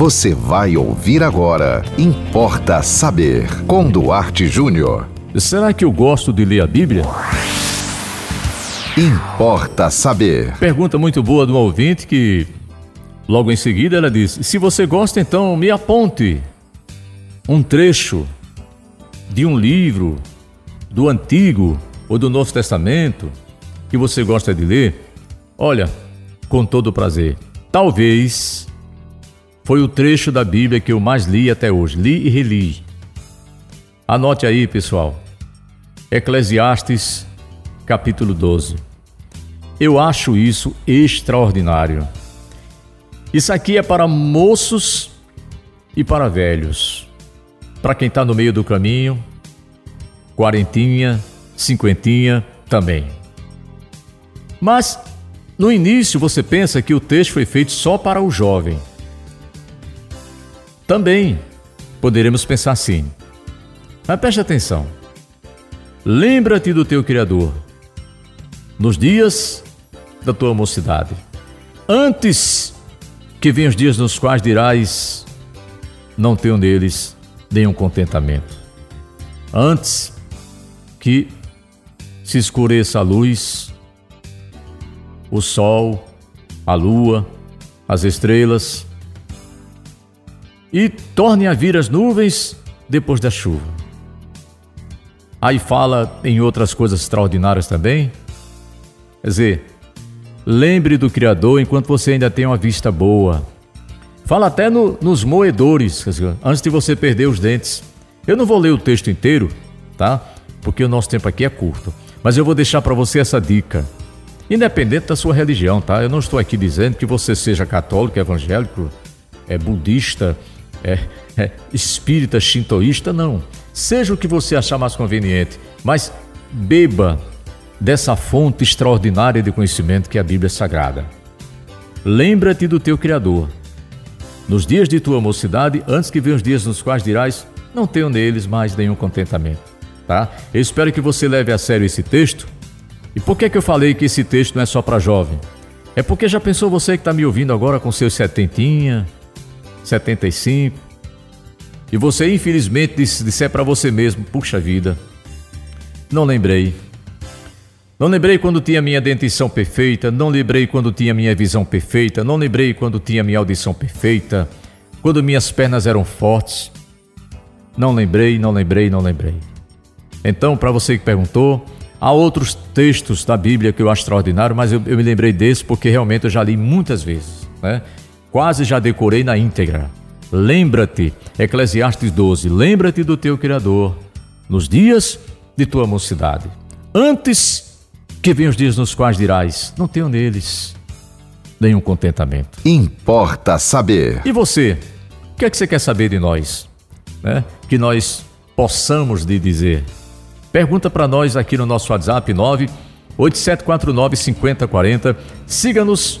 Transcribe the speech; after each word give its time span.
Você 0.00 0.34
vai 0.34 0.78
ouvir 0.78 1.22
agora. 1.22 1.84
Importa 1.98 2.82
saber. 2.82 3.46
Com 3.66 3.90
Duarte 3.90 4.48
Júnior. 4.48 5.06
Será 5.36 5.74
que 5.74 5.84
eu 5.84 5.92
gosto 5.92 6.32
de 6.32 6.42
ler 6.42 6.62
a 6.62 6.66
Bíblia? 6.66 7.02
Importa 8.96 9.90
saber. 9.90 10.56
Pergunta 10.56 10.96
muito 10.96 11.22
boa 11.22 11.44
do 11.44 11.54
ouvinte 11.54 12.06
que 12.06 12.46
logo 13.28 13.52
em 13.52 13.56
seguida 13.56 13.98
ela 13.98 14.10
diz: 14.10 14.38
Se 14.40 14.56
você 14.56 14.86
gosta, 14.86 15.20
então 15.20 15.54
me 15.54 15.70
aponte 15.70 16.40
um 17.46 17.62
trecho 17.62 18.26
de 19.28 19.44
um 19.44 19.58
livro 19.58 20.16
do 20.90 21.10
Antigo 21.10 21.78
ou 22.08 22.16
do 22.16 22.30
Novo 22.30 22.50
Testamento 22.50 23.30
que 23.90 23.98
você 23.98 24.24
gosta 24.24 24.54
de 24.54 24.64
ler. 24.64 25.12
Olha, 25.58 25.90
com 26.48 26.64
todo 26.64 26.90
prazer. 26.90 27.36
Talvez 27.70 28.69
foi 29.70 29.80
o 29.82 29.86
trecho 29.86 30.32
da 30.32 30.42
Bíblia 30.42 30.80
que 30.80 30.90
eu 30.90 30.98
mais 30.98 31.26
li 31.26 31.48
até 31.48 31.70
hoje. 31.70 31.96
Li 31.96 32.26
e 32.26 32.28
reli. 32.28 32.82
Anote 34.08 34.44
aí, 34.44 34.66
pessoal. 34.66 35.22
Eclesiastes, 36.10 37.24
capítulo 37.86 38.34
12. 38.34 38.74
Eu 39.78 40.00
acho 40.00 40.36
isso 40.36 40.74
extraordinário. 40.84 42.04
Isso 43.32 43.52
aqui 43.52 43.78
é 43.78 43.82
para 43.82 44.08
moços 44.08 45.12
e 45.96 46.02
para 46.02 46.28
velhos. 46.28 47.08
Para 47.80 47.94
quem 47.94 48.08
está 48.08 48.24
no 48.24 48.34
meio 48.34 48.52
do 48.52 48.64
caminho, 48.64 49.22
quarentinha, 50.34 51.22
cinquentinha 51.56 52.44
também. 52.68 53.06
Mas 54.60 54.98
no 55.56 55.70
início 55.70 56.18
você 56.18 56.42
pensa 56.42 56.82
que 56.82 56.92
o 56.92 56.98
texto 56.98 57.34
foi 57.34 57.46
feito 57.46 57.70
só 57.70 57.96
para 57.96 58.20
o 58.20 58.32
jovem. 58.32 58.76
Também 60.90 61.38
poderemos 62.00 62.44
pensar 62.44 62.72
assim. 62.72 63.08
Mas 64.08 64.18
preste 64.18 64.40
atenção. 64.40 64.88
Lembra-te 66.04 66.72
do 66.72 66.84
teu 66.84 67.04
Criador 67.04 67.54
nos 68.76 68.98
dias 68.98 69.62
da 70.24 70.32
tua 70.32 70.52
mocidade. 70.52 71.14
Antes 71.88 72.74
que 73.40 73.52
venham 73.52 73.68
os 73.68 73.76
dias 73.76 73.98
nos 73.98 74.18
quais 74.18 74.42
dirás: 74.42 75.24
Não 76.18 76.34
tenho 76.34 76.56
neles 76.56 77.16
nenhum 77.52 77.72
contentamento. 77.72 78.58
Antes 79.54 80.12
que 80.98 81.28
se 82.24 82.36
escureça 82.36 82.98
a 82.98 83.02
luz, 83.02 83.72
o 85.30 85.40
sol, 85.40 86.04
a 86.66 86.74
lua, 86.74 87.24
as 87.86 88.02
estrelas, 88.02 88.89
e 90.72 90.88
torne 90.88 91.46
a 91.46 91.52
vir 91.52 91.76
as 91.76 91.88
nuvens 91.88 92.56
depois 92.88 93.20
da 93.20 93.30
chuva. 93.30 93.66
Aí 95.40 95.58
fala 95.58 96.20
em 96.22 96.40
outras 96.40 96.74
coisas 96.74 97.00
extraordinárias 97.00 97.66
também. 97.66 98.12
Quer 99.22 99.28
dizer, 99.28 99.64
lembre 100.44 100.98
do 100.98 101.08
Criador 101.08 101.60
enquanto 101.60 101.86
você 101.86 102.12
ainda 102.12 102.30
tem 102.30 102.44
uma 102.44 102.56
vista 102.56 102.92
boa. 102.92 103.42
Fala 104.26 104.46
até 104.46 104.68
no, 104.68 104.98
nos 105.00 105.24
moedores, 105.24 106.04
dizer, 106.04 106.34
antes 106.44 106.60
de 106.60 106.68
você 106.68 106.94
perder 106.94 107.26
os 107.26 107.40
dentes. 107.40 107.82
Eu 108.26 108.36
não 108.36 108.44
vou 108.44 108.58
ler 108.58 108.72
o 108.72 108.78
texto 108.78 109.10
inteiro, 109.10 109.48
tá? 109.96 110.22
Porque 110.60 110.84
o 110.84 110.88
nosso 110.88 111.08
tempo 111.08 111.26
aqui 111.26 111.44
é 111.44 111.48
curto. 111.48 111.92
Mas 112.22 112.36
eu 112.36 112.44
vou 112.44 112.54
deixar 112.54 112.82
para 112.82 112.94
você 112.94 113.18
essa 113.18 113.40
dica. 113.40 113.84
Independente 114.48 115.06
da 115.06 115.16
sua 115.16 115.32
religião, 115.34 115.80
tá? 115.80 116.02
Eu 116.02 116.08
não 116.08 116.18
estou 116.18 116.38
aqui 116.38 116.56
dizendo 116.56 116.96
que 116.96 117.06
você 117.06 117.34
seja 117.34 117.64
católico, 117.64 118.18
evangélico, 118.18 118.90
é 119.48 119.56
budista, 119.56 120.36
é, 120.84 120.98
é 121.36 121.50
espírita, 121.72 122.40
shintoísta, 122.40 123.12
não. 123.12 123.42
Seja 123.72 124.14
o 124.14 124.16
que 124.16 124.26
você 124.26 124.56
achar 124.56 124.78
mais 124.78 124.96
conveniente, 124.96 125.58
mas 125.84 126.12
beba 126.50 127.20
dessa 127.80 128.16
fonte 128.16 128.64
extraordinária 128.64 129.42
de 129.42 129.52
conhecimento 129.52 130.10
que 130.10 130.18
é 130.18 130.20
a 130.20 130.24
Bíblia 130.24 130.50
Sagrada. 130.50 131.06
Lembra-te 132.04 132.66
do 132.66 132.80
teu 132.80 132.98
Criador. 132.98 133.48
Nos 134.48 134.66
dias 134.66 134.88
de 134.88 134.98
tua 134.98 135.20
mocidade, 135.20 135.82
antes 135.86 136.10
que 136.10 136.20
venham 136.20 136.36
os 136.36 136.42
dias 136.42 136.66
nos 136.66 136.82
quais 136.82 137.02
dirás, 137.02 137.46
não 137.74 137.86
tenho 137.86 138.08
neles 138.08 138.46
mais 138.46 138.74
nenhum 138.74 138.94
contentamento. 138.94 139.60
Tá? 140.06 140.28
Eu 140.52 140.60
espero 140.60 140.92
que 140.92 141.00
você 141.00 141.28
leve 141.28 141.52
a 141.52 141.58
sério 141.58 141.86
esse 141.86 142.02
texto. 142.02 142.46
E 143.14 143.20
por 143.20 143.36
que, 143.36 143.48
que 143.48 143.56
eu 143.56 143.62
falei 143.62 143.94
que 143.94 144.06
esse 144.06 144.24
texto 144.24 144.56
não 144.56 144.62
é 144.62 144.66
só 144.66 144.82
para 144.82 144.98
jovem? 144.98 145.38
É 145.94 146.02
porque 146.02 146.26
já 146.28 146.40
pensou 146.40 146.68
você 146.70 146.92
que 146.96 147.00
está 147.00 147.12
me 147.12 147.24
ouvindo 147.24 147.52
agora 147.52 147.78
com 147.78 147.92
seus 147.92 148.14
setentinha, 148.14 149.06
75. 149.84 150.78
E 151.92 151.96
você, 151.96 152.32
infelizmente, 152.32 152.94
disser 152.96 153.50
para 153.50 153.62
você 153.62 153.90
mesmo: 153.90 154.24
puxa 154.24 154.58
vida, 154.58 154.96
não 156.12 156.24
lembrei. 156.24 156.74
Não 157.98 158.08
lembrei 158.08 158.38
quando 158.38 158.62
tinha 158.62 158.80
minha 158.80 159.00
dentição 159.00 159.48
perfeita, 159.48 160.10
não 160.10 160.30
lembrei 160.30 160.66
quando 160.66 160.90
tinha 160.90 161.12
minha 161.12 161.34
visão 161.34 161.66
perfeita, 161.66 162.24
não 162.24 162.36
lembrei 162.36 162.72
quando 162.72 162.98
tinha 162.98 163.22
minha 163.22 163.38
audição 163.38 163.74
perfeita, 163.74 164.48
quando 165.02 165.22
minhas 165.22 165.52
pernas 165.52 165.86
eram 165.86 166.02
fortes. 166.02 166.72
Não 167.76 167.92
lembrei, 167.92 168.38
não 168.38 168.52
lembrei, 168.52 168.88
não 168.88 169.00
lembrei. 169.00 169.34
Então, 170.24 170.56
para 170.56 170.70
você 170.70 170.96
que 170.96 171.04
perguntou, 171.04 171.64
há 172.00 172.10
outros 172.10 172.54
textos 172.54 173.24
da 173.24 173.36
Bíblia 173.36 173.72
que 173.72 173.82
eu 173.82 173.90
acho 173.90 174.02
extraordinário, 174.02 174.56
mas 174.56 174.72
eu, 174.72 174.82
eu 174.86 174.96
me 174.96 175.02
lembrei 175.02 175.32
desse 175.32 175.62
porque 175.62 175.90
realmente 175.90 176.24
eu 176.24 176.30
já 176.30 176.42
li 176.42 176.56
muitas 176.56 177.02
vezes. 177.02 177.48
Né? 177.62 177.82
Quase 178.30 178.64
já 178.64 178.78
decorei 178.78 179.24
na 179.24 179.36
íntegra. 179.36 179.90
Lembra-te, 180.30 181.12
Eclesiastes 181.38 182.12
12, 182.12 182.48
lembra-te 182.48 183.02
do 183.02 183.16
teu 183.16 183.36
Criador 183.36 183.96
nos 184.48 184.68
dias 184.68 185.18
de 185.56 185.66
tua 185.66 185.86
mocidade. 185.86 186.48
Antes 186.94 187.78
que 188.22 188.32
venham 188.32 188.50
os 188.50 188.56
dias 188.56 188.76
nos 188.76 188.94
quais 188.94 189.16
dirás: 189.16 189.74
Não 189.76 189.88
tenho 189.88 190.08
neles 190.08 190.74
nenhum 191.58 191.80
contentamento. 191.80 192.58
Importa 192.64 193.58
saber. 193.58 194.22
E 194.24 194.32
você? 194.32 194.78
O 195.32 195.36
que 195.36 195.44
é 195.44 195.50
que 195.50 195.56
você 195.56 195.66
quer 195.66 195.78
saber 195.78 196.08
de 196.08 196.18
nós? 196.18 196.68
Né? 197.22 197.44
Que 197.68 197.76
nós 197.76 198.24
possamos 198.56 199.22
lhe 199.24 199.38
dizer. 199.38 199.84
Pergunta 200.50 200.88
para 200.88 201.06
nós 201.06 201.36
aqui 201.36 201.56
no 201.56 201.66
nosso 201.66 201.92
WhatsApp 201.92 202.32
98749 202.32 204.16
5040. 204.16 205.16
Siga-nos 205.46 206.20